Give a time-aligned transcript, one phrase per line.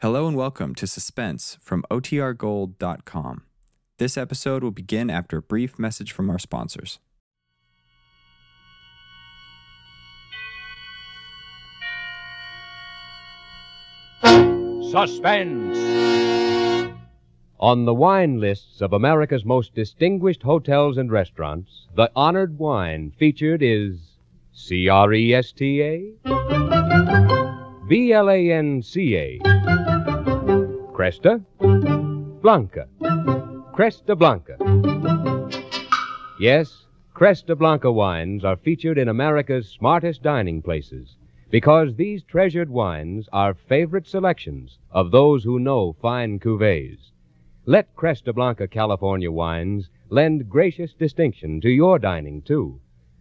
[0.00, 3.42] Hello and welcome to Suspense from OTRGold.com.
[3.98, 7.00] This episode will begin after a brief message from our sponsors.
[14.92, 15.76] Suspense.
[17.58, 23.64] On the wine lists of America's most distinguished hotels and restaurants, the honored wine featured
[23.64, 23.98] is
[24.52, 26.12] C R E S T A,
[27.88, 29.57] B L A N C A,
[30.98, 31.40] Cresta,
[32.42, 32.88] Blanca,
[33.72, 34.56] Cresta Blanca.
[36.40, 41.16] Yes, Cresta Blanca wines are featured in America's smartest dining places
[41.50, 46.98] because these treasured wines are favorite selections of those who know fine cuvées.
[47.64, 52.80] Let Cresta Blanca California wines lend gracious distinction to your dining, too.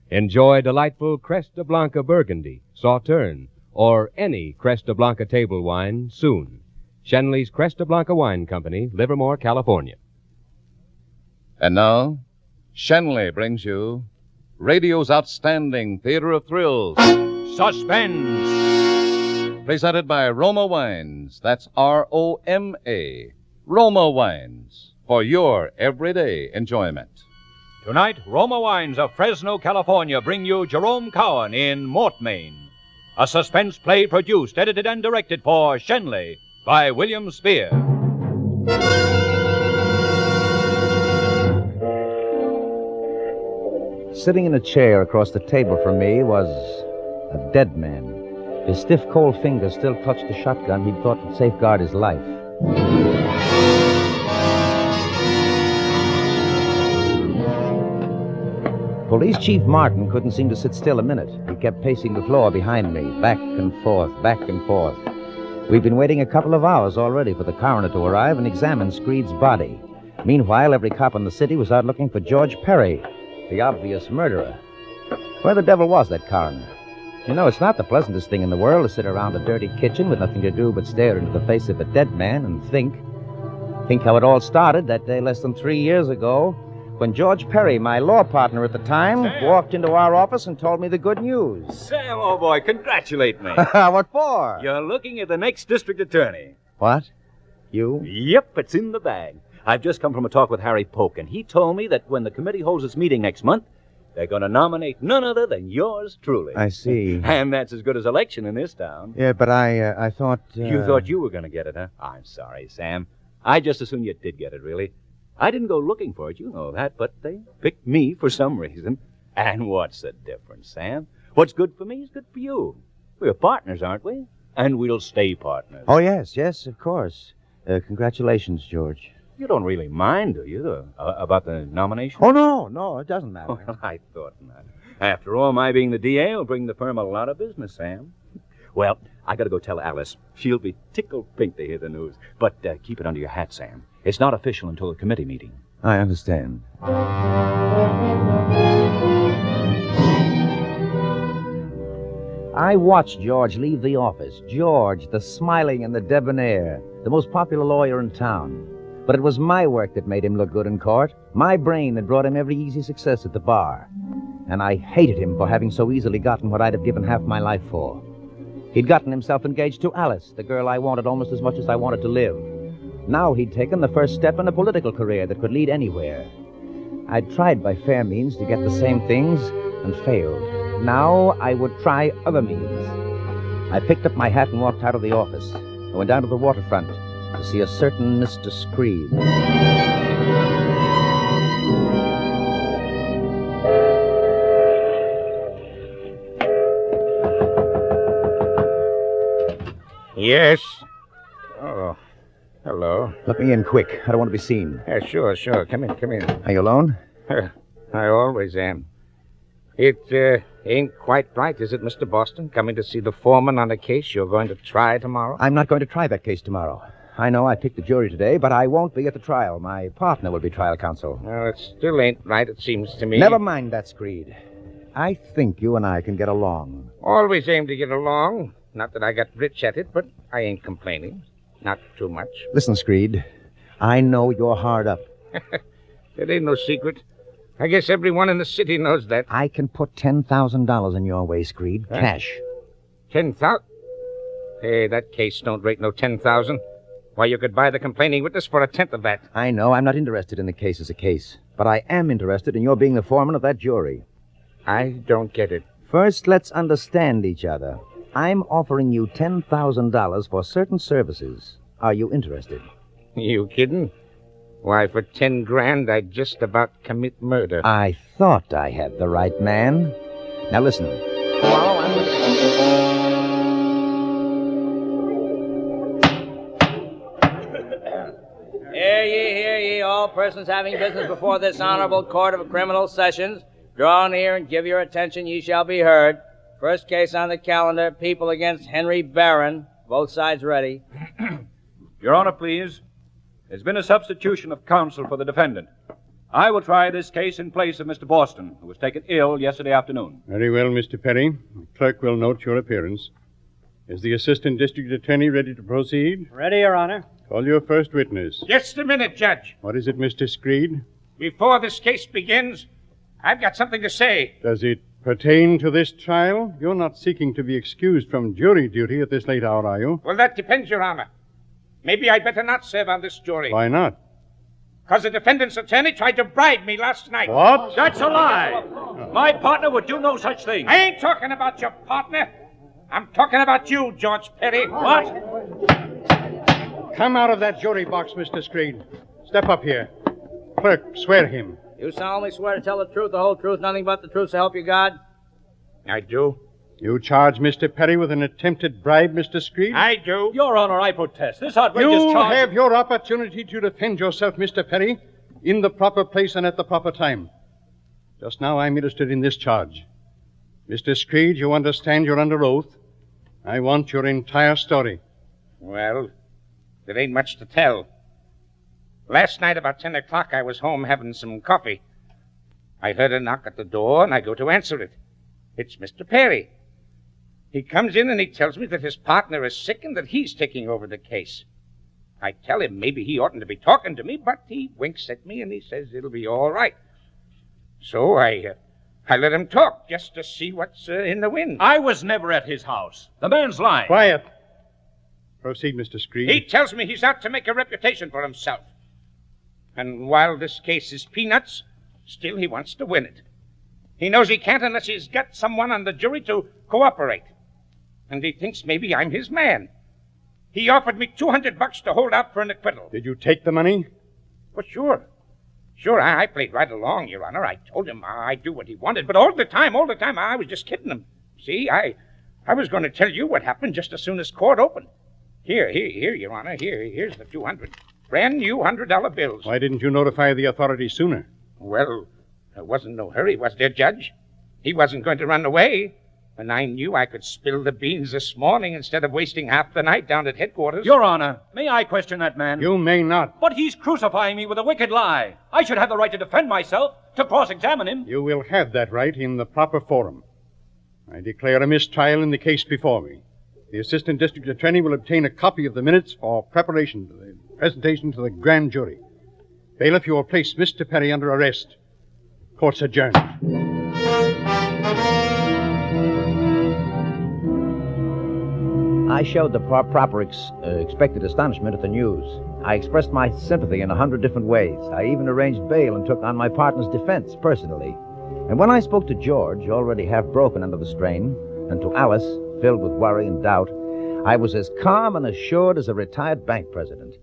[0.09, 6.61] Enjoy delightful Cresta Blanca Burgundy, Sauterne, or any Cresta Blanca table wine soon.
[7.07, 9.95] Schenley's Cresta Blanca Wine Company, Livermore, California.
[11.57, 12.19] And now,
[12.75, 14.03] Schenley brings you
[14.57, 16.97] radio's outstanding theater of thrills,
[17.55, 18.45] Suspense.
[19.65, 21.39] presented by Roma Wines.
[21.41, 23.31] That's R O M A.
[23.65, 27.23] Roma Wines for your everyday enjoyment.
[27.85, 32.67] Tonight, Roma Wines of Fresno, California bring you Jerome Cowan in Mortmain,
[33.17, 36.35] a suspense play produced, edited, and directed for Schenley
[36.67, 37.69] by William Spier.
[44.13, 46.49] Sitting in a chair across the table from me was
[47.31, 48.03] a dead man.
[48.67, 52.19] His stiff, cold fingers still touched the shotgun he'd thought would safeguard his life.
[59.07, 61.29] Police Chief Martin couldn't seem to sit still a minute.
[61.47, 64.97] He kept pacing the floor behind me, back and forth, back and forth.
[65.69, 68.89] We've been waiting a couple of hours already for the coroner to arrive and examine
[68.89, 69.77] Screed's body.
[70.23, 73.03] Meanwhile, every cop in the city was out looking for George Perry,
[73.49, 74.57] the obvious murderer.
[75.41, 76.65] Where the devil was that coroner?
[77.27, 79.69] You know, it's not the pleasantest thing in the world to sit around a dirty
[79.77, 82.63] kitchen with nothing to do but stare into the face of a dead man and
[82.69, 82.95] think.
[83.89, 86.55] Think how it all started that day less than three years ago
[86.97, 89.43] when George Perry, my law partner at the time, Sam.
[89.43, 91.77] walked into our office and told me the good news.
[91.77, 93.51] Sam, old boy, congratulate me.
[93.55, 94.59] what for?
[94.63, 96.55] You're looking at the next district attorney.
[96.79, 97.11] What?
[97.71, 98.01] You?
[98.03, 99.35] Yep, it's in the bag.
[99.65, 102.23] I've just come from a talk with Harry Polk, and he told me that when
[102.23, 103.65] the committee holds its meeting next month,
[104.15, 106.55] they're going to nominate none other than yours truly.
[106.55, 107.21] I see.
[107.23, 109.13] And that's as good as election in this town.
[109.15, 110.39] Yeah, but I, uh, I thought.
[110.57, 110.63] Uh...
[110.63, 111.89] You thought you were going to get it, huh?
[111.99, 113.05] I'm sorry, Sam.
[113.45, 114.93] I just assumed you did get it, really.
[115.39, 118.57] I didn't go looking for it, you know that, but they picked me for some
[118.59, 118.97] reason.
[119.37, 121.05] And what's the difference, Sam?
[121.35, 122.75] What's good for me is good for you.
[123.19, 124.25] We're partners, aren't we?
[124.55, 125.85] And we'll stay partners.
[125.87, 127.33] Oh yes, yes, of course.
[127.69, 129.11] Uh, congratulations, George.
[129.37, 132.17] You don't really mind, do you, the, uh, about the nomination?
[132.19, 133.59] Oh no, no, it doesn't matter.
[133.67, 134.65] Well, I thought not.
[134.99, 138.13] After all, my being the DA will bring the firm a lot of business, Sam.
[138.73, 140.17] Well, I gotta go tell Alice.
[140.33, 142.15] She'll be tickled pink to hear the news.
[142.39, 143.83] But uh, keep it under your hat, Sam.
[144.07, 145.51] It's not official until the committee meeting.
[145.83, 146.61] I understand.
[152.55, 154.41] I watched George leave the office.
[154.47, 158.65] George, the smiling and the debonair, the most popular lawyer in town.
[159.05, 162.07] But it was my work that made him look good in court, my brain that
[162.07, 163.89] brought him every easy success at the bar.
[164.49, 167.39] And I hated him for having so easily gotten what I'd have given half my
[167.39, 168.01] life for.
[168.71, 171.75] He'd gotten himself engaged to Alice, the girl I wanted almost as much as I
[171.75, 172.56] wanted to live.
[173.07, 176.29] Now he'd taken the first step in a political career that could lead anywhere.
[177.07, 179.41] I'd tried by fair means to get the same things
[179.85, 180.83] and failed.
[180.83, 182.87] Now I would try other means.
[183.71, 185.53] I picked up my hat and walked out of the office.
[185.55, 188.51] I went down to the waterfront to see a certain Mr.
[188.51, 189.09] Screed.
[200.17, 200.61] Yes.
[203.07, 203.23] Hello.
[203.25, 204.01] Let me in quick.
[204.05, 204.81] I don't want to be seen.
[204.87, 205.65] Yeah, sure, sure.
[205.65, 206.23] Come in, come in.
[206.45, 206.97] Are you alone?
[207.93, 208.85] I always am.
[209.77, 212.09] It uh, ain't quite right, is it, Mr.
[212.09, 212.49] Boston?
[212.49, 215.37] Coming to see the foreman on a case you're going to try tomorrow?
[215.39, 216.81] I'm not going to try that case tomorrow.
[217.17, 219.59] I know I picked the jury today, but I won't be at the trial.
[219.59, 221.19] My partner will be trial counsel.
[221.23, 223.19] Well, it still ain't right, it seems to me.
[223.19, 224.35] Never mind that, Screed.
[224.95, 226.89] I think you and I can get along.
[227.03, 228.53] Always aim to get along.
[228.73, 231.23] Not that I got rich at it, but I ain't complaining.
[231.67, 232.29] Not too much.
[232.53, 233.25] Listen, Screed,
[233.81, 235.01] I know you're hard up.
[236.15, 237.03] It ain't no secret.
[237.59, 239.25] I guess everyone in the city knows that.
[239.29, 241.85] I can put $10,000 in your way, Screed.
[241.91, 241.99] Huh?
[241.99, 242.39] Cash.
[243.11, 243.65] Ten thousand.
[244.61, 246.59] Hey, that case don't rate no 10,000.
[247.15, 249.21] Why, you could buy the complaining witness for a tenth of that.
[249.35, 252.55] I know I'm not interested in the case as a case, but I am interested
[252.55, 254.05] in your being the foreman of that jury.
[254.65, 255.63] I don't get it.
[255.91, 257.77] First, let's understand each other.
[258.17, 261.57] I'm offering you $10,000 for certain services.
[261.79, 262.63] Are you interested?
[263.15, 263.91] You kidding?
[264.63, 267.61] Why, for ten grand, I'd just about commit murder.
[267.63, 269.93] I thought I had the right man.
[270.51, 270.85] Now listen.
[270.87, 272.07] Tomorrow I'm with
[278.73, 283.43] Hear ye, hear ye, all persons having business before this honorable court of criminal sessions,
[283.75, 286.19] draw near and give your attention, ye shall be heard.
[286.59, 289.67] First case on the calendar, people against Henry Barron.
[289.87, 290.81] Both sides ready.
[292.01, 292.81] Your Honor, please.
[293.47, 295.69] There's been a substitution of counsel for the defendant.
[296.33, 298.07] I will try this case in place of Mr.
[298.07, 300.23] Boston, who was taken ill yesterday afternoon.
[300.27, 301.01] Very well, Mr.
[301.01, 301.29] Perry.
[301.29, 303.11] The clerk will note your appearance.
[303.87, 306.27] Is the assistant district attorney ready to proceed?
[306.31, 307.05] Ready, Your Honor.
[307.29, 308.43] Call your first witness.
[308.47, 309.55] Just a minute, Judge.
[309.61, 310.27] What is it, Mr.
[310.27, 310.81] Screed?
[311.19, 312.65] Before this case begins,
[313.23, 314.35] I've got something to say.
[314.43, 316.53] Does it pertain to this trial?
[316.59, 320.01] You're not seeking to be excused from jury duty at this late hour, are you?
[320.03, 321.07] Well, that depends, Your Honor.
[321.83, 323.51] Maybe I'd better not serve on this jury.
[323.53, 323.97] Why not?
[324.85, 327.29] Because the defendant's attorney tried to bribe me last night.
[327.29, 327.75] What?
[327.75, 328.63] That's a lie.
[329.11, 330.67] My partner would do no such thing.
[330.67, 332.29] I ain't talking about your partner.
[332.89, 334.67] I'm talking about you, George Perry.
[334.69, 335.05] What?
[336.95, 338.41] Come out of that jury box, Mr.
[338.41, 338.81] Screed.
[339.25, 339.89] Step up here.
[340.57, 341.57] Clerk, swear him.
[341.79, 344.37] You solemnly swear to tell the truth, the whole truth, nothing but the truth, so
[344.37, 344.93] help you God?
[345.87, 346.39] I do.
[346.79, 347.73] You charge Mr.
[347.73, 349.41] Perry with an attempted bribe, Mr.
[349.41, 349.73] Screed?
[349.73, 350.31] I do.
[350.33, 351.39] Your Honor, I protest.
[351.39, 352.31] This outrageous You charge.
[352.31, 354.67] You have your opportunity to defend yourself, Mr.
[354.67, 354.99] Perry,
[355.43, 357.29] in the proper place and at the proper time.
[358.19, 359.83] Just now I'm interested in this charge.
[360.69, 360.97] Mr.
[360.97, 362.75] Screed, you understand you're under oath.
[363.45, 364.99] I want your entire story.
[365.59, 366.09] Well,
[366.85, 367.87] there ain't much to tell.
[369.09, 371.81] Last night, about 10 o'clock, I was home having some coffee.
[372.81, 374.91] I heard a knock at the door, and I go to answer it.
[375.55, 376.07] It's Mr.
[376.07, 376.49] Perry.
[377.51, 380.33] He comes in and he tells me that his partner is sick and that he's
[380.33, 381.45] taking over the case.
[382.21, 385.25] I tell him maybe he oughtn't to be talking to me, but he winks at
[385.25, 386.75] me and he says it'll be all right.
[387.79, 388.53] So I, uh,
[389.07, 391.57] I let him talk just to see what's uh, in the wind.
[391.61, 393.09] I was never at his house.
[393.21, 393.87] The man's lying.
[393.87, 394.25] Quiet.
[395.41, 395.99] Proceed, Mr.
[395.99, 396.29] Screed.
[396.29, 398.61] He tells me he's out to make a reputation for himself.
[399.77, 401.61] And while this case is peanuts,
[402.05, 403.21] still he wants to win it.
[403.95, 407.23] He knows he can't unless he's got someone on the jury to cooperate.
[408.09, 409.69] And he thinks maybe I'm his man.
[410.51, 412.89] He offered me 200 bucks to hold out for an acquittal.
[412.91, 413.85] Did you take the money?
[414.55, 415.05] Well, sure.
[415.75, 417.45] Sure, I, I played right along, Your Honor.
[417.45, 420.17] I told him I'd do what he wanted, but all the time, all the time,
[420.17, 421.05] I was just kidding him.
[421.39, 421.93] See, I,
[422.47, 424.87] I was going to tell you what happened just as soon as court opened.
[425.43, 426.57] Here, here, here, Your Honor.
[426.59, 427.75] Here, here's the 200.
[428.09, 429.45] Brand new $100 bills.
[429.45, 431.27] Why didn't you notify the authorities sooner?
[431.59, 432.07] Well,
[432.55, 434.13] there wasn't no hurry, was there, Judge?
[434.61, 435.93] He wasn't going to run away.
[436.37, 439.81] And I knew I could spill the beans this morning instead of wasting half the
[439.81, 440.85] night down at headquarters.
[440.85, 442.61] Your Honor, may I question that man?
[442.61, 443.41] You may not.
[443.41, 445.35] But he's crucifying me with a wicked lie.
[445.51, 448.05] I should have the right to defend myself, to cross examine him.
[448.07, 450.23] You will have that right in the proper forum.
[451.11, 453.21] I declare a mistrial in the case before me.
[453.71, 457.35] The assistant district attorney will obtain a copy of the minutes for preparation to the
[457.57, 458.99] presentation to the grand jury.
[459.79, 460.87] Bailiff, you will place Mr.
[460.87, 461.75] Perry under arrest.
[462.57, 463.17] Court's adjourned.
[469.09, 472.23] I showed the pro- proper ex- uh, expected astonishment at the news.
[472.63, 474.77] I expressed my sympathy in a hundred different ways.
[474.93, 477.95] I even arranged bail and took on my partner's defense personally.
[478.49, 481.35] And when I spoke to George, already half broken under the strain,
[481.69, 482.25] and to Alice,
[482.61, 483.69] filled with worry and doubt,
[484.25, 487.15] I was as calm and assured as a retired bank president.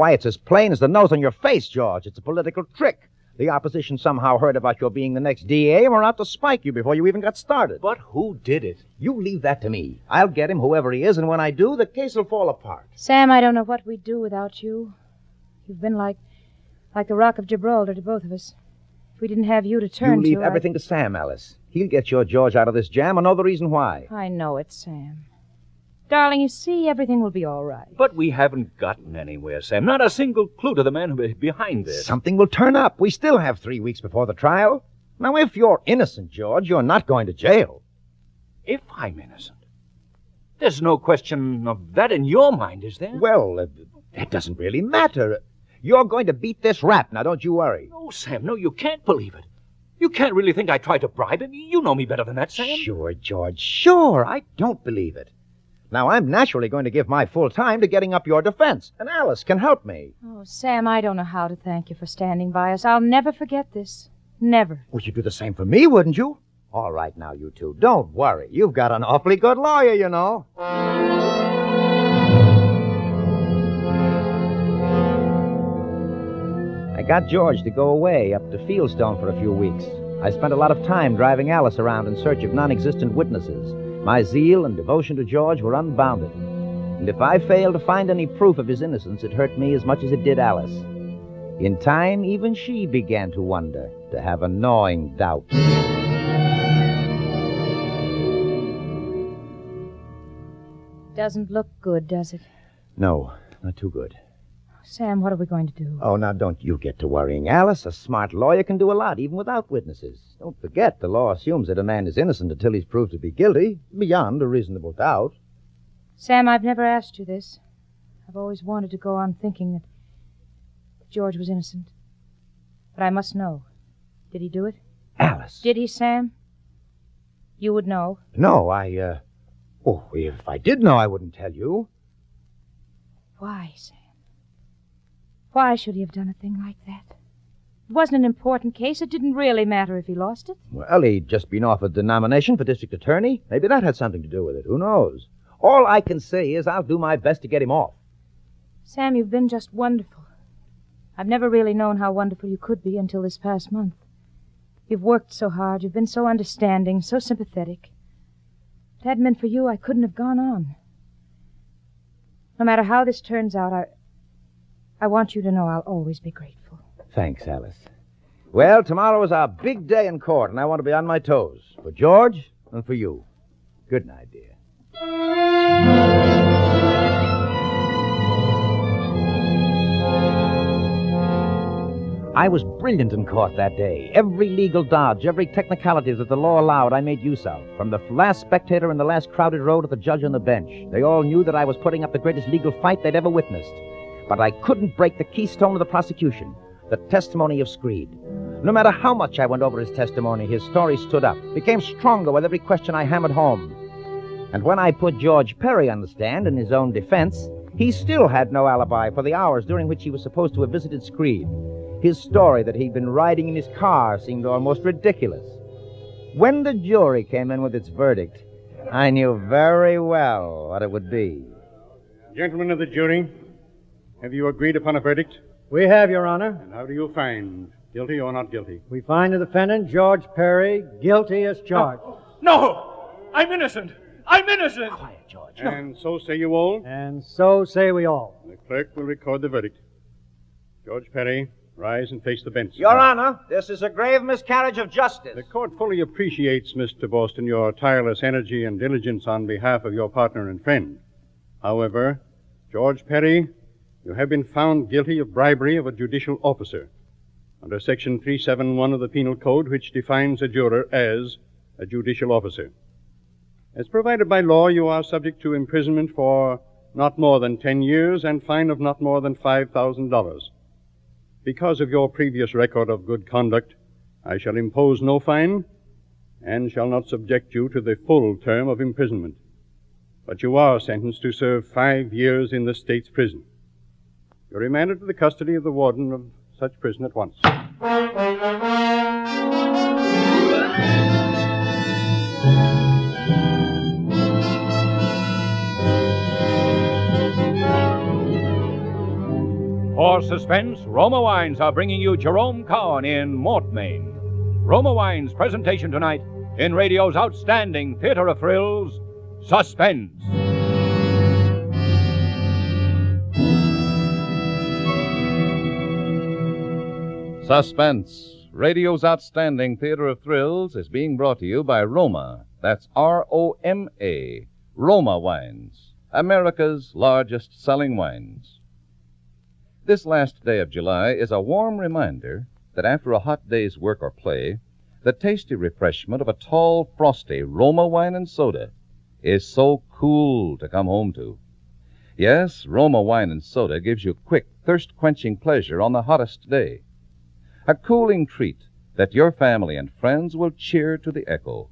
[0.00, 2.06] Why, it's as plain as the nose on your face, George.
[2.06, 3.10] It's a political trick.
[3.36, 6.64] The opposition somehow heard about your being the next DA and were out to spike
[6.64, 7.82] you before you even got started.
[7.82, 8.82] But who did it?
[8.98, 10.00] You leave that to me.
[10.08, 12.86] I'll get him, whoever he is, and when I do, the case will fall apart.
[12.94, 14.94] Sam, I don't know what we'd do without you.
[15.68, 16.16] You've been like
[16.94, 18.54] like the Rock of Gibraltar to both of us.
[19.16, 20.28] If we didn't have you to turn to.
[20.28, 21.56] you leave to, I- everything to Sam, Alice.
[21.68, 24.08] He'll get your George out of this jam and know the reason why.
[24.10, 25.26] I know it, Sam.
[26.10, 27.86] Darling, you see, everything will be all right.
[27.96, 29.84] But we haven't gotten anywhere, Sam.
[29.84, 32.04] Not a single clue to the man who behind this.
[32.04, 32.98] Something will turn up.
[32.98, 34.82] We still have three weeks before the trial.
[35.20, 37.82] Now, if you're innocent, George, you're not going to jail.
[38.66, 39.58] If I'm innocent.
[40.58, 43.14] There's no question of that in your mind, is there?
[43.14, 43.66] Well, uh,
[44.16, 45.38] that doesn't really matter.
[45.80, 47.12] You're going to beat this rap.
[47.12, 47.88] Now, don't you worry.
[47.88, 49.44] No, Sam, no, you can't believe it.
[50.00, 51.54] You can't really think I tried to bribe him.
[51.54, 52.78] You know me better than that, Sam.
[52.78, 54.26] Sure, George, sure.
[54.26, 55.30] I don't believe it.
[55.92, 59.08] Now, I'm naturally going to give my full time to getting up your defense, and
[59.08, 60.12] Alice can help me.
[60.24, 62.84] Oh, Sam, I don't know how to thank you for standing by us.
[62.84, 64.08] I'll never forget this.
[64.40, 64.86] Never.
[64.92, 66.38] Would you do the same for me, wouldn't you?
[66.72, 68.46] All right, now, you two, don't worry.
[68.52, 70.46] You've got an awfully good lawyer, you know.
[76.96, 79.84] I got George to go away up to Fieldstone for a few weeks.
[80.22, 83.89] I spent a lot of time driving Alice around in search of non existent witnesses.
[84.04, 86.32] My zeal and devotion to George were unbounded.
[86.32, 89.84] And if I failed to find any proof of his innocence, it hurt me as
[89.84, 90.72] much as it did Alice.
[91.60, 95.46] In time, even she began to wonder, to have a gnawing doubt.
[101.14, 102.40] Doesn't look good, does it?
[102.96, 104.16] No, not too good.
[104.90, 106.00] Sam, what are we going to do?
[106.02, 107.86] Oh, now don't you get to worrying, Alice.
[107.86, 110.18] A smart lawyer can do a lot, even without witnesses.
[110.40, 113.30] Don't forget, the law assumes that a man is innocent until he's proved to be
[113.30, 115.34] guilty, beyond a reasonable doubt.
[116.16, 117.60] Sam, I've never asked you this.
[118.28, 121.86] I've always wanted to go on thinking that George was innocent.
[122.96, 123.62] But I must know.
[124.32, 124.74] Did he do it?
[125.20, 125.60] Alice.
[125.60, 126.32] Did he, Sam?
[127.60, 128.18] You would know.
[128.36, 129.18] No, I, uh.
[129.86, 131.86] Oh, if I did know, I wouldn't tell you.
[133.38, 133.96] Why, Sam?
[135.52, 137.16] Why should he have done a thing like that?
[137.88, 139.02] It wasn't an important case.
[139.02, 140.56] It didn't really matter if he lost it.
[140.70, 143.42] Well, he'd just been offered the nomination for district attorney.
[143.50, 144.64] Maybe that had something to do with it.
[144.66, 145.26] Who knows?
[145.58, 147.94] All I can say is I'll do my best to get him off.
[148.84, 150.22] Sam, you've been just wonderful.
[151.18, 153.94] I've never really known how wonderful you could be until this past month.
[154.88, 155.82] You've worked so hard.
[155.82, 157.90] You've been so understanding, so sympathetic.
[158.98, 160.76] If it hadn't been for you, I couldn't have gone on.
[162.58, 163.86] No matter how this turns out, I.
[165.00, 166.78] I want you to know I'll always be grateful.
[167.14, 167.76] Thanks, Alice.
[168.52, 171.18] Well, tomorrow is our big day in court, and I want to be on my
[171.18, 171.60] toes.
[171.82, 173.24] For George and for you.
[173.88, 174.46] Good night, dear.
[182.36, 184.10] I was brilliant in court that day.
[184.14, 187.62] Every legal dodge, every technicality that the law allowed, I made use of.
[187.76, 190.90] From the last spectator in the last crowded row to the judge on the bench.
[190.92, 193.72] They all knew that I was putting up the greatest legal fight they'd ever witnessed.
[194.30, 196.54] But I couldn't break the keystone of the prosecution,
[196.88, 198.08] the testimony of Screed.
[198.62, 202.30] No matter how much I went over his testimony, his story stood up, became stronger
[202.30, 203.74] with every question I hammered home.
[204.52, 208.28] And when I put George Perry on the stand in his own defense, he still
[208.28, 211.48] had no alibi for the hours during which he was supposed to have visited Screed.
[212.00, 215.44] His story that he'd been riding in his car seemed almost ridiculous.
[216.36, 218.44] When the jury came in with its verdict,
[218.92, 221.42] I knew very well what it would be.
[222.36, 223.28] Gentlemen of the jury,
[224.22, 225.38] have you agreed upon a verdict?
[225.70, 226.58] We have, Your Honor.
[226.62, 227.72] And how do you find?
[227.92, 228.80] Guilty or not guilty?
[228.88, 232.02] We find the defendant, George Perry, guilty as charged.
[232.40, 233.10] No!
[233.34, 233.92] I'm innocent!
[234.26, 234.92] I'm innocent!
[234.92, 235.60] Quiet, George.
[235.60, 236.82] And so say you all?
[236.86, 238.44] And so say we all.
[238.48, 239.78] The clerk will record the verdict.
[240.84, 242.74] George Perry, rise and face the bench.
[242.76, 245.34] Your Honor, this is a grave miscarriage of justice.
[245.34, 247.10] The court fully appreciates, Mr.
[247.10, 250.98] Boston, your tireless energy and diligence on behalf of your partner and friend.
[251.60, 252.20] However,
[252.70, 253.48] George Perry,
[254.04, 256.88] you have been found guilty of bribery of a judicial officer
[257.62, 261.36] under Section 371 of the Penal Code, which defines a juror as
[261.78, 262.72] a judicial officer.
[263.74, 266.60] As provided by law, you are subject to imprisonment for
[266.94, 270.40] not more than 10 years and fine of not more than $5,000.
[271.44, 273.74] Because of your previous record of good conduct,
[274.24, 275.64] I shall impose no fine
[276.42, 279.36] and shall not subject you to the full term of imprisonment.
[280.26, 283.44] But you are sentenced to serve five years in the state's prison.
[284.50, 286.24] You're remanded to the custody of the warden of
[286.58, 287.36] such prison at once.
[299.94, 304.12] For suspense, Roma Wines are bringing you Jerome Cowan in Mortmain.
[304.64, 306.22] Roma Wines' presentation tonight
[306.58, 308.98] in radio's outstanding theater of thrills,
[309.46, 310.10] Suspense.
[317.50, 322.46] Suspense, radio's outstanding theater of thrills, is being brought to you by Roma.
[322.62, 324.46] That's R O M A.
[324.76, 328.60] Roma Wines, America's largest selling wines.
[329.84, 333.98] This last day of July is a warm reminder that after a hot day's work
[334.00, 334.60] or play,
[335.02, 338.70] the tasty refreshment of a tall, frosty Roma wine and soda
[339.24, 341.36] is so cool to come home to.
[342.16, 346.82] Yes, Roma wine and soda gives you quick, thirst quenching pleasure on the hottest day.
[347.66, 351.70] A cooling treat that your family and friends will cheer to the echo.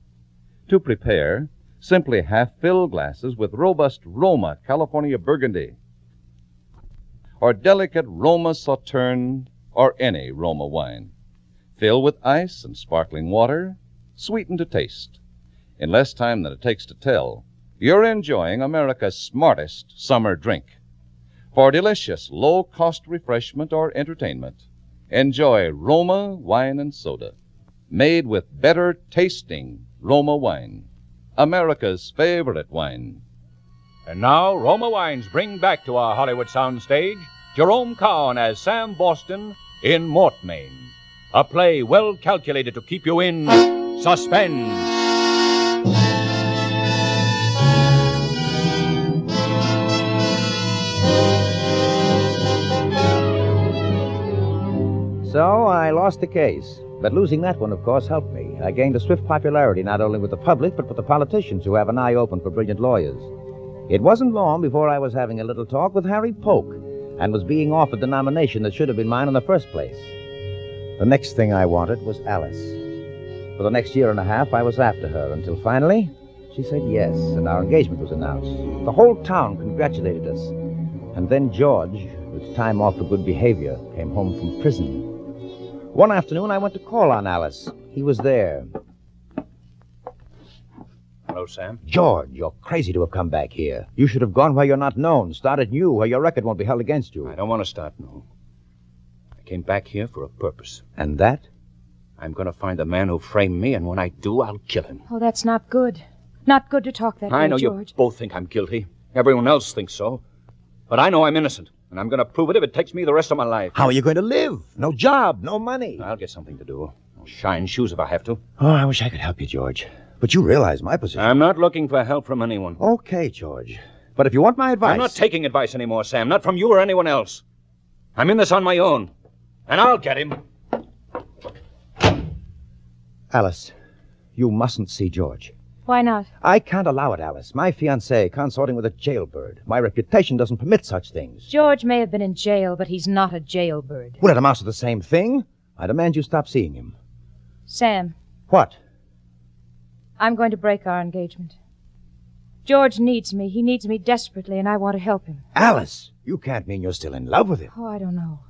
[0.68, 1.49] To prepare,
[1.80, 5.76] Simply half fill glasses with robust Roma California Burgundy,
[7.40, 11.12] or delicate Roma Sauterne, or any Roma wine.
[11.76, 13.78] Fill with ice and sparkling water,
[14.16, 15.21] sweeten to taste.
[15.78, 17.45] In less time than it takes to tell,
[17.78, 20.78] you're enjoying America's smartest summer drink.
[21.54, 24.64] For delicious, low cost refreshment or entertainment,
[25.10, 27.32] enjoy Roma Wine and Soda,
[27.90, 30.84] made with better tasting Roma wine,
[31.36, 33.22] America's favorite wine.
[34.06, 37.22] And now, Roma Wines bring back to our Hollywood soundstage
[37.54, 40.70] Jerome Cowan as Sam Boston in Mortmain,
[41.34, 43.46] a play well calculated to keep you in
[44.02, 44.97] suspense.
[55.38, 56.80] So I lost the case.
[57.00, 58.59] But losing that one, of course, helped me.
[58.61, 61.75] I gained a swift popularity not only with the public, but with the politicians who
[61.75, 63.23] have an eye open for brilliant lawyers.
[63.88, 66.66] It wasn't long before I was having a little talk with Harry Polk
[67.21, 69.95] and was being offered the nomination that should have been mine in the first place.
[70.99, 72.61] The next thing I wanted was Alice.
[73.57, 76.11] For the next year and a half, I was after her until finally
[76.57, 78.50] she said yes, and our engagement was announced.
[78.85, 80.40] The whole town congratulated us.
[81.14, 85.17] And then George, with time off for good behavior, came home from prison.
[85.98, 87.68] One afternoon, I went to call on Alice.
[87.90, 88.64] He was there.
[91.26, 91.80] Hello, Sam.
[91.86, 93.84] George, you're crazy to have come back here.
[93.96, 96.64] You should have gone where you're not known, started new, where your record won't be
[96.64, 97.28] held against you.
[97.28, 98.22] I don't want to start new.
[99.36, 100.82] I came back here for a purpose.
[100.96, 101.48] And that?
[102.16, 104.84] I'm going to find the man who framed me, and when I do, I'll kill
[104.84, 105.02] him.
[105.10, 106.00] Oh, that's not good.
[106.46, 107.38] Not good to talk that way.
[107.38, 107.90] I way, know George.
[107.90, 108.86] you both think I'm guilty.
[109.16, 110.20] Everyone else thinks so.
[110.88, 113.04] But I know I'm innocent, and I'm going to prove it if it takes me
[113.04, 113.73] the rest of my life.
[113.75, 114.61] How are you going to live?
[114.76, 115.99] No job, no money.
[116.02, 116.92] I'll get something to do.
[117.18, 118.38] I'll shine shoes if I have to.
[118.61, 119.87] Oh, I wish I could help you, George.
[120.21, 121.21] But you realize my position.
[121.21, 122.76] I'm not looking for help from anyone.
[122.80, 123.78] Okay, George.
[124.16, 124.92] But if you want my advice.
[124.92, 126.28] I'm not taking advice anymore, Sam.
[126.28, 127.42] Not from you or anyone else.
[128.16, 129.11] I'm in this on my own.
[129.68, 130.35] And I'll get him.
[133.33, 133.72] Alice,
[134.35, 135.53] you mustn't see George.
[135.88, 136.27] Why not?
[136.42, 137.55] I can't allow it, Alice.
[137.55, 139.62] My fiancée consorting with a jailbird.
[139.64, 141.46] My reputation doesn't permit such things.
[141.48, 144.18] George may have been in jail, but he's not a jailbird.
[144.20, 145.46] Well, it amounts to the same thing.
[145.79, 146.94] I demand you stop seeing him.
[147.64, 148.14] Sam,
[148.51, 148.77] What?
[150.20, 151.55] I'm going to break our engagement.
[152.66, 153.48] George needs me.
[153.48, 155.40] He needs me desperately, and I want to help him.
[155.55, 157.72] Alice, you can't mean you're still in love with him.
[157.79, 158.40] Oh, I don't know.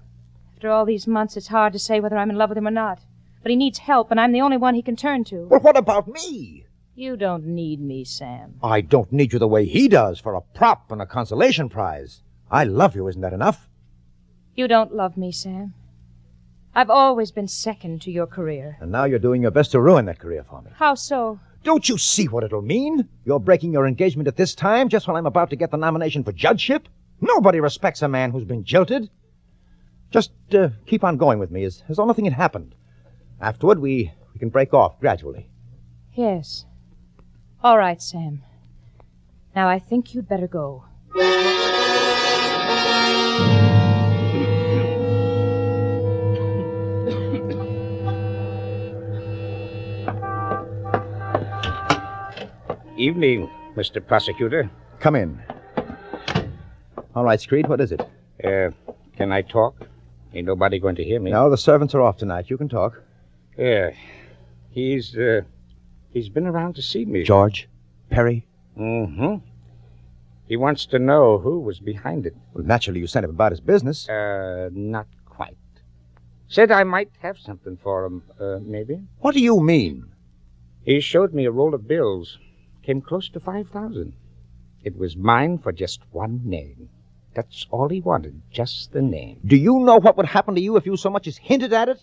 [0.56, 2.72] After all these months, it's hard to say whether I'm in love with him or
[2.72, 2.98] not.
[3.44, 5.46] But he needs help, and I'm the only one he can turn to.
[5.46, 6.64] Well, what about me?
[6.98, 8.54] You don't need me, Sam.
[8.60, 12.22] I don't need you the way he does for a prop and a consolation prize.
[12.50, 13.68] I love you, isn't that enough?
[14.56, 15.74] You don't love me, Sam.
[16.74, 18.78] I've always been second to your career.
[18.80, 20.72] And now you're doing your best to ruin that career for me.
[20.74, 21.38] How so?
[21.62, 23.08] Don't you see what it'll mean?
[23.24, 26.24] You're breaking your engagement at this time, just when I'm about to get the nomination
[26.24, 26.88] for judgeship?
[27.20, 29.08] Nobody respects a man who's been jilted.
[30.10, 32.74] Just uh, keep on going with me as, as though nothing had happened.
[33.40, 35.48] Afterward, we, we can break off gradually.
[36.12, 36.64] Yes.
[37.62, 38.42] All right, Sam.
[39.56, 40.84] Now I think you'd better go.
[52.96, 54.04] Evening, Mr.
[54.04, 54.70] Prosecutor.
[55.00, 55.42] Come in.
[57.14, 58.00] All right, Screed, what is it?
[58.44, 58.70] Uh,
[59.16, 59.88] can I talk?
[60.32, 61.30] Ain't nobody going to hear me.
[61.32, 62.50] No, the servants are off tonight.
[62.50, 63.02] You can talk.
[63.56, 63.90] Yeah.
[64.70, 65.40] He's, uh,
[66.10, 67.22] he's been around to see me.
[67.22, 67.68] George?
[68.10, 68.46] Perry?
[68.78, 69.36] Mm-hmm.
[70.46, 72.34] He wants to know who was behind it.
[72.54, 74.08] Well, naturally, you sent him about his business.
[74.08, 75.56] Uh, not quite.
[76.48, 79.02] Said I might have something for him, uh, maybe.
[79.18, 80.06] What do you mean?
[80.82, 82.38] He showed me a roll of bills.
[82.82, 84.14] Came close to 5,000.
[84.82, 86.88] It was mine for just one name.
[87.34, 89.40] That's all he wanted, just the name.
[89.44, 91.90] Do you know what would happen to you if you so much as hinted at
[91.90, 92.02] it?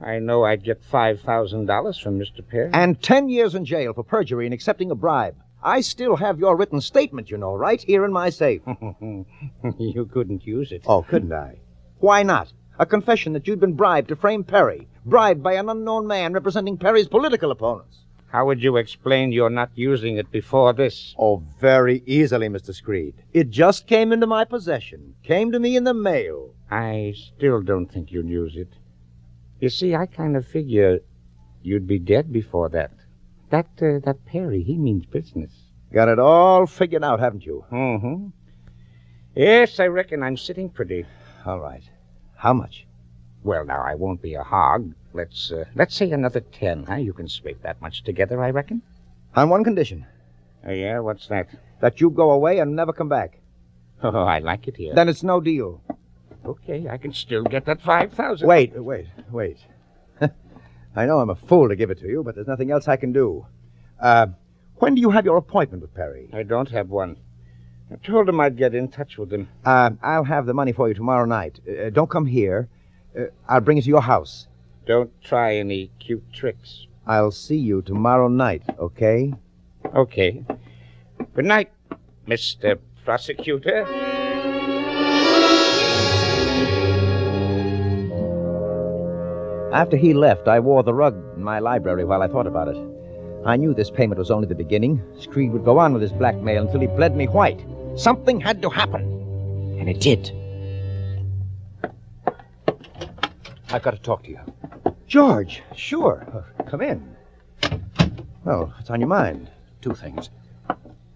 [0.00, 2.46] I know I'd get $5,000 from Mr.
[2.46, 2.70] Perry.
[2.72, 5.36] And ten years in jail for perjury and accepting a bribe.
[5.62, 8.60] I still have your written statement, you know, right here in my safe.
[9.78, 10.82] you couldn't use it.
[10.86, 11.58] Oh, couldn't I?
[11.98, 12.52] Why not?
[12.78, 16.76] A confession that you'd been bribed to frame Perry, bribed by an unknown man representing
[16.76, 18.04] Perry's political opponents.
[18.26, 21.14] How would you explain your not using it before this?
[21.16, 22.74] Oh, very easily, Mr.
[22.74, 23.14] Screed.
[23.32, 26.50] It just came into my possession, came to me in the mail.
[26.68, 28.68] I still don't think you'll use it.
[29.64, 30.98] You see, I kind of figure
[31.62, 32.90] you'd be dead before that.
[33.48, 35.52] That uh, that Perry, he means business.
[35.90, 37.64] Got it all figured out, haven't you?
[37.72, 38.26] Mm-hmm.
[39.34, 41.06] Yes, I reckon I'm sitting pretty.
[41.46, 41.82] All right.
[42.36, 42.86] How much?
[43.42, 44.92] Well, now I won't be a hog.
[45.14, 46.84] Let's uh, let's say another ten.
[46.84, 46.96] Huh?
[46.96, 48.82] You can scrape that much together, I reckon.
[49.34, 50.04] On one condition.
[50.66, 50.98] Oh, yeah?
[50.98, 51.48] What's that?
[51.80, 53.40] That you go away and never come back.
[54.02, 54.94] Oh, I like it here.
[54.94, 55.80] Then it's no deal.
[56.44, 59.58] Okay, I can still get that 5000 Wait, wait, wait.
[60.20, 62.96] I know I'm a fool to give it to you, but there's nothing else I
[62.96, 63.46] can do.
[64.00, 64.26] Uh,
[64.76, 66.28] when do you have your appointment with Perry?
[66.32, 67.16] I don't have one.
[67.90, 69.48] I told him I'd get in touch with him.
[69.64, 71.60] Uh, I'll have the money for you tomorrow night.
[71.68, 72.68] Uh, don't come here.
[73.18, 74.48] Uh, I'll bring it to your house.
[74.86, 76.86] Don't try any cute tricks.
[77.06, 79.32] I'll see you tomorrow night, okay?
[79.94, 80.44] Okay.
[81.34, 81.70] Good night,
[82.26, 82.78] Mr.
[83.04, 84.03] Prosecutor.
[89.74, 92.76] After he left, I wore the rug in my library while I thought about it.
[93.44, 95.02] I knew this payment was only the beginning.
[95.18, 97.66] Screed would go on with his blackmail until he bled me white.
[97.96, 99.02] Something had to happen.
[99.80, 100.30] And it did.
[103.70, 104.38] I've got to talk to you.
[105.08, 106.24] George, sure.
[106.32, 107.16] Uh, come in.
[108.44, 109.50] Well, what's on your mind?
[109.82, 110.30] Two things.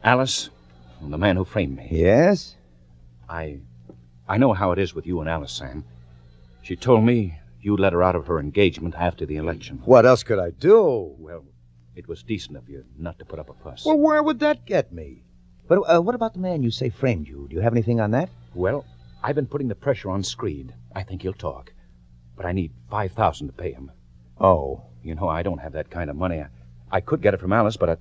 [0.02, 0.50] Alice,
[1.00, 1.86] and the man who framed me.
[1.92, 2.56] Yes?
[3.28, 3.60] I
[4.28, 5.84] I know how it is with you and Alice, Sam.
[6.62, 9.80] She told me you let her out of her engagement after the election.
[9.84, 11.14] What else could I do?
[11.18, 11.44] Well,
[11.96, 13.84] it was decent of you not to put up a fuss.
[13.84, 15.22] Well, where would that get me?
[15.66, 17.46] But uh, what about the man you say framed you?
[17.48, 18.30] Do you have anything on that?
[18.54, 18.84] Well,
[19.22, 20.72] I've been putting the pressure on Screed.
[20.94, 21.72] I think he'll talk.
[22.36, 23.90] But I need 5000 to pay him.
[24.40, 24.82] Oh.
[25.02, 26.40] You know, I don't have that kind of money.
[26.40, 26.48] I,
[26.90, 27.96] I could get it from Alice, but I,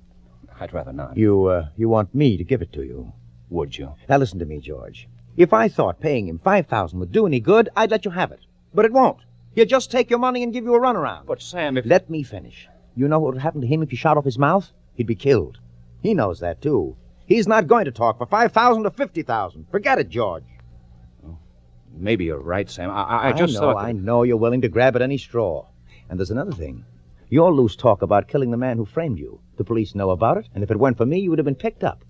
[0.60, 1.16] I'd rather not.
[1.16, 3.12] You, uh, you want me to give it to you?
[3.50, 3.94] Would you?
[4.08, 5.08] Now listen to me, George.
[5.36, 8.40] If I thought paying him 5000 would do any good, I'd let you have it.
[8.74, 9.18] But it won't.
[9.58, 11.26] He'll just take your money and give you a runaround.
[11.26, 11.84] But, Sam, if...
[11.84, 12.68] Let me finish.
[12.94, 14.70] You know what would happen to him if you shot off his mouth?
[14.94, 15.58] He'd be killed.
[16.00, 16.96] He knows that, too.
[17.26, 20.44] He's not going to talk for 5000 or 50000 Forget it, George.
[21.92, 22.88] Maybe you're right, Sam.
[22.88, 23.84] I, I, I just know, thought...
[23.84, 25.66] I know you're willing to grab at any straw.
[26.08, 26.84] And there's another thing.
[27.28, 29.40] Your loose talk about killing the man who framed you.
[29.56, 31.56] The police know about it, and if it weren't for me, you would have been
[31.56, 32.04] picked up.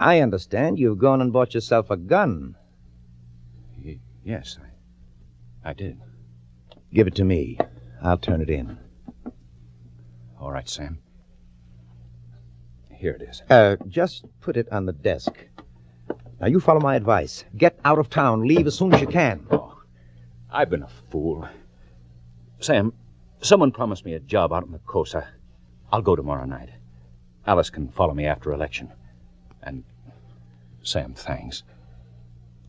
[0.00, 2.56] I understand you've gone and bought yourself a gun.
[3.84, 6.00] Y- Yes, I, I did.
[6.94, 7.58] Give it to me.
[8.02, 8.78] I'll turn it in.
[10.40, 10.98] All right, Sam.
[12.92, 13.42] Here it is.
[13.50, 15.32] Uh, just put it on the desk.
[16.40, 17.44] Now, you follow my advice.
[17.56, 18.46] Get out of town.
[18.46, 19.44] Leave as soon as you can.
[19.50, 19.82] Oh,
[20.50, 21.48] I've been a fool.
[22.60, 22.92] Sam,
[23.40, 25.16] someone promised me a job out in the coast.
[25.16, 25.24] I,
[25.92, 26.70] I'll go tomorrow night.
[27.46, 28.92] Alice can follow me after election.
[29.62, 29.82] And,
[30.82, 31.64] Sam, thanks.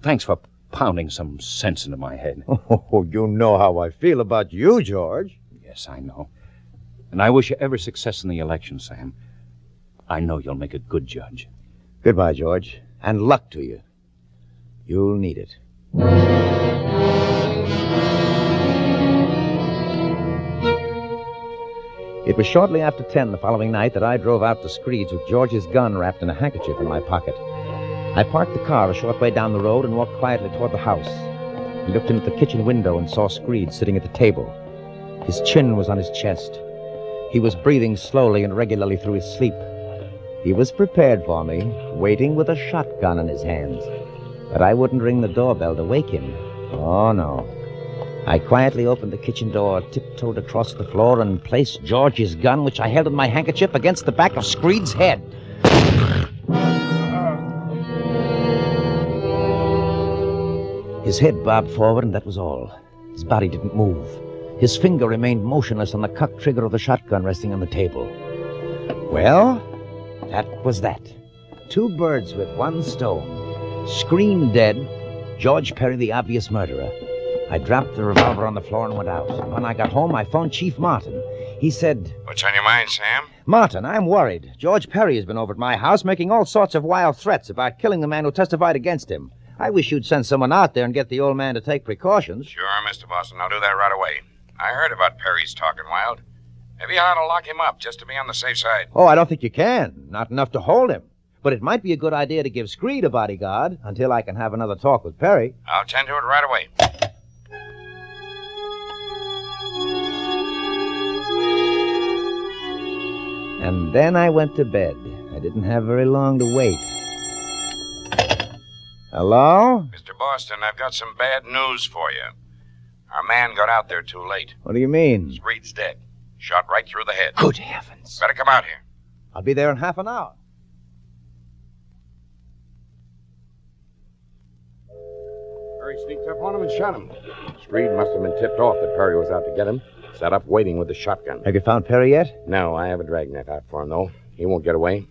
[0.01, 0.39] Thanks for
[0.75, 2.43] pounding some sense into my head.
[2.69, 5.39] Oh, you know how I feel about you, George.
[5.63, 6.27] Yes, I know.
[7.11, 9.13] And I wish you every success in the election, Sam.
[10.09, 11.47] I know you'll make a good judge.
[12.03, 12.81] Goodbye, George.
[13.01, 13.81] And luck to you.
[14.85, 15.55] You'll need it.
[22.27, 25.27] It was shortly after 10 the following night that I drove out to Screed's with
[25.29, 27.35] George's gun wrapped in a handkerchief in my pocket.
[28.15, 30.78] I parked the car a short way down the road and walked quietly toward the
[30.78, 31.10] house.
[31.86, 34.49] He looked in at the kitchen window and saw Screed sitting at the table.
[35.25, 36.58] His chin was on his chest.
[37.32, 39.54] He was breathing slowly and regularly through his sleep.
[40.45, 43.84] He was prepared for me, waiting with a shotgun in his hands.
[44.49, 46.34] But I wouldn't ring the doorbell to wake him.
[46.71, 47.45] Oh, no.
[48.28, 52.80] I quietly opened the kitchen door, tiptoed across the floor, and placed George's gun, which
[52.80, 55.21] I held in my handkerchief, against the back of Screed's head.
[61.05, 62.71] His head bobbed forward, and that was all.
[63.11, 64.07] His body didn't move.
[64.59, 68.05] His finger remained motionless on the cocked trigger of the shotgun resting on the table.
[69.11, 69.61] Well,
[70.31, 71.13] that was that.
[71.69, 73.87] Two birds with one stone.
[73.87, 74.75] Screed dead,
[75.37, 76.89] George Perry the obvious murderer.
[77.51, 79.29] I dropped the revolver on the floor and went out.
[79.49, 81.21] When I got home, I phoned Chief Martin.
[81.59, 83.25] He said, What's on your mind, Sam?
[83.45, 84.53] Martin, I'm worried.
[84.57, 87.77] George Perry has been over at my house making all sorts of wild threats about
[87.77, 89.31] killing the man who testified against him.
[89.57, 92.47] I wish you'd send someone out there and get the old man to take precautions.
[92.47, 93.07] Sure, Mr.
[93.07, 93.39] Boston.
[93.39, 94.21] I'll do that right away.
[94.59, 96.21] I heard about Perry's talking wild.
[96.79, 98.87] Maybe I ought to lock him up just to be on the safe side.
[98.93, 100.07] Oh, I don't think you can.
[100.09, 101.03] Not enough to hold him.
[101.41, 104.35] But it might be a good idea to give Screed a bodyguard until I can
[104.35, 105.53] have another talk with Perry.
[105.67, 106.67] I'll tend to it right away.
[113.61, 114.95] And then I went to bed.
[115.33, 116.77] I didn't have very long to wait.
[119.15, 119.88] Hello?
[119.95, 120.12] Mr.
[120.19, 122.36] Boston, I've got some bad news for you.
[123.15, 124.56] Our man got out there too late.
[124.63, 125.32] What do you mean?
[125.32, 125.99] Screed's dead.
[126.38, 127.34] Shot right through the head.
[127.38, 128.19] Good heavens.
[128.19, 128.84] Better come out here.
[129.34, 130.34] I'll be there in half an hour.
[135.80, 137.10] Perry sneaked up on him and shot him.
[137.63, 139.82] Screed must have been tipped off that Perry was out to get him.
[140.19, 141.41] Sat up waiting with the shotgun.
[141.45, 142.45] Have you found Perry yet?
[142.49, 144.12] No, I have a dragnet out for him, though.
[144.36, 145.08] He won't get away.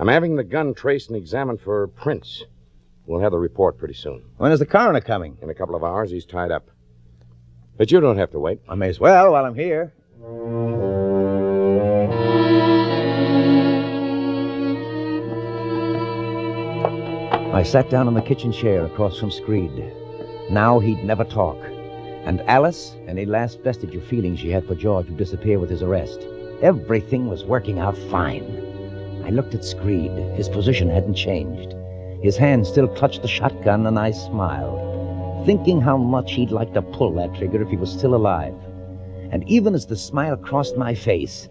[0.00, 2.42] I'm having the gun traced and examined for prints.
[3.06, 4.22] We'll have the report pretty soon.
[4.36, 5.36] When is the coroner coming?
[5.42, 6.70] In a couple of hours, he's tied up.
[7.76, 8.60] But you don't have to wait.
[8.68, 9.92] I may as well while I'm here.
[17.52, 19.92] I sat down in the kitchen chair across from Screed.
[20.50, 21.58] Now he'd never talk.
[22.24, 25.82] And Alice, any last vestige of feeling she had for George would disappear with his
[25.82, 26.20] arrest.
[26.60, 28.44] Everything was working out fine.
[29.24, 30.12] I looked at Screed.
[30.36, 31.74] His position hadn't changed.
[32.22, 36.82] His hand still clutched the shotgun, and I smiled, thinking how much he'd like to
[36.82, 38.54] pull that trigger if he was still alive.
[39.32, 41.48] And even as the smile crossed my face,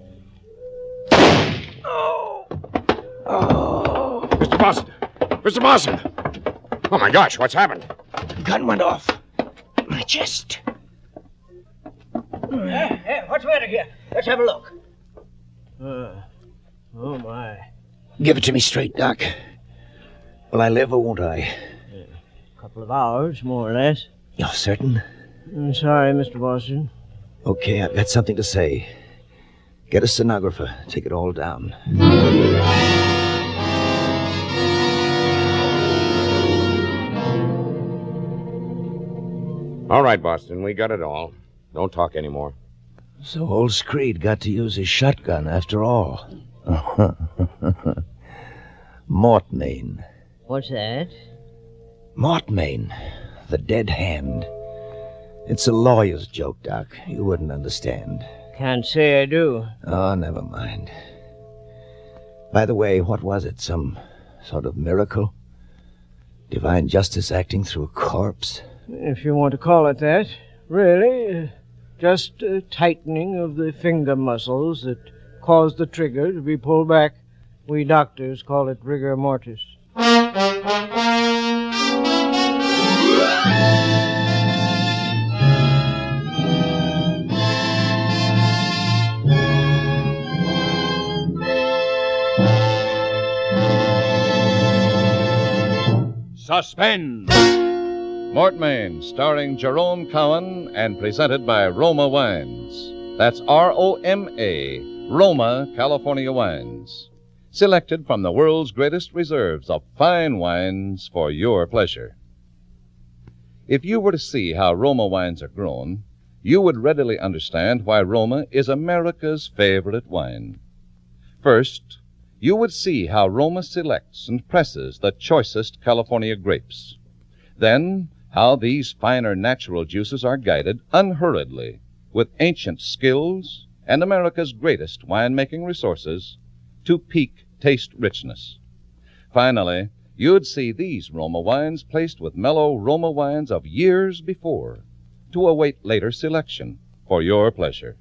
[1.12, 2.46] Oh
[3.26, 4.28] Oh!
[4.32, 4.58] Mr.
[4.58, 4.94] Boston!
[5.20, 5.62] Mr.
[5.62, 6.00] Boston!
[6.90, 7.86] Oh, my gosh, what's happened?
[8.14, 9.10] the gun went off.
[9.88, 10.60] My chest.
[12.50, 13.88] Hey, hey, what's the matter here?
[14.14, 14.72] Let's have a look.
[15.84, 16.16] Uh,
[16.98, 17.58] oh, my.
[18.22, 19.22] Give it to me straight, Doc.
[20.52, 21.56] Will I live or won't I?
[21.94, 24.08] A couple of hours, more or less.
[24.36, 25.02] You're certain?
[25.56, 26.40] I'm sorry, Mr.
[26.40, 26.90] Boston.
[27.46, 28.90] Okay, I've got something to say.
[29.90, 30.76] Get a stenographer.
[30.90, 31.74] Take it all down.
[39.90, 41.34] All right, Boston, we got it all.
[41.74, 42.54] Don't talk anymore.
[43.24, 46.28] So old Screed got to use his shotgun after all.
[49.10, 50.04] Mortmain.
[50.52, 51.08] What's that?
[52.18, 52.94] Mortmain.
[53.50, 54.46] The dead hand.
[55.48, 56.88] It's a lawyer's joke, Doc.
[57.08, 58.26] You wouldn't understand.
[58.58, 59.66] Can't say I do.
[59.88, 60.92] Oh, never mind.
[62.52, 63.62] By the way, what was it?
[63.62, 63.98] Some
[64.44, 65.34] sort of miracle?
[66.50, 68.62] Divine justice acting through a corpse?
[68.90, 70.28] If you want to call it that.
[70.68, 71.50] Really,
[71.98, 75.00] just a tightening of the finger muscles that
[75.40, 77.16] caused the trigger to be pulled back.
[77.68, 79.62] We doctors call it rigor mortis.
[80.62, 81.32] Suspense!
[98.32, 103.18] Mortmain, starring Jerome Cowan and presented by Roma Wines.
[103.18, 107.10] That's R O M A, Roma, California Wines.
[107.54, 112.16] Selected from the world's greatest reserves of fine wines for your pleasure.
[113.68, 116.06] If you were to see how Roma wines are grown,
[116.42, 120.62] you would readily understand why Roma is America's favorite wine.
[121.44, 122.00] First,
[122.40, 126.98] you would see how Roma selects and presses the choicest California grapes.
[127.58, 131.82] Then, how these finer natural juices are guided unhurriedly
[132.14, 136.38] with ancient skills and America's greatest winemaking resources
[136.84, 138.58] to peak taste richness.
[139.34, 144.84] Finally, you'd see these Roma wines placed with mellow Roma wines of years before
[145.32, 147.98] to await later selection for your pleasure.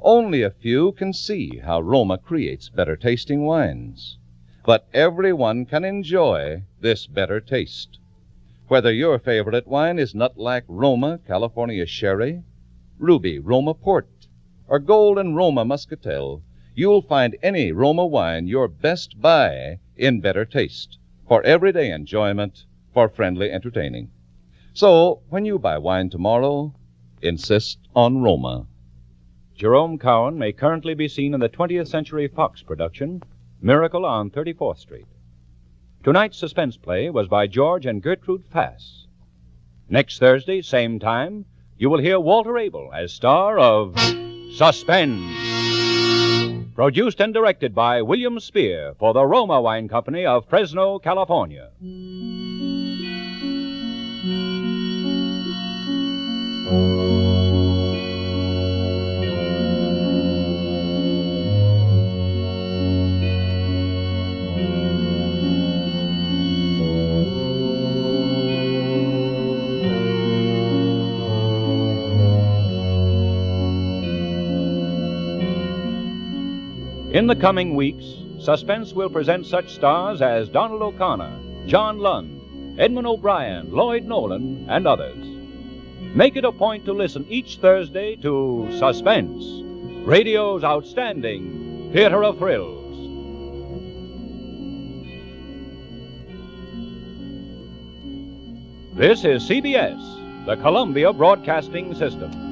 [0.00, 4.18] Only a few can see how Roma creates better tasting wines,
[4.64, 7.98] but everyone can enjoy this better taste.
[8.68, 12.42] Whether your favorite wine is Nutlack Roma California Sherry,
[12.98, 14.28] Ruby Roma Port,
[14.68, 16.42] or Golden Roma Muscatel,
[16.78, 23.08] you'll find any Roma wine your best buy in better taste, for everyday enjoyment, for
[23.08, 24.08] friendly entertaining.
[24.74, 26.72] So, when you buy wine tomorrow,
[27.20, 28.68] insist on Roma.
[29.56, 33.24] Jerome Cowan may currently be seen in the 20th Century Fox production,
[33.60, 35.06] Miracle on 34th Street.
[36.04, 39.08] Tonight's suspense play was by George and Gertrude Fass.
[39.88, 41.44] Next Thursday, same time,
[41.76, 43.98] you will hear Walter Abel as star of
[44.54, 45.67] Suspense.
[46.78, 51.70] Produced and directed by William Spier for the Roma Wine Company of Fresno, California.
[77.18, 78.04] In the coming weeks,
[78.38, 84.86] Suspense will present such stars as Donald O'Connor, John Lund, Edmond O'Brien, Lloyd Nolan, and
[84.86, 85.26] others.
[86.14, 89.42] Make it a point to listen each Thursday to Suspense,
[90.06, 92.94] radio's outstanding theater of thrills.
[98.94, 102.47] This is CBS, the Columbia Broadcasting System.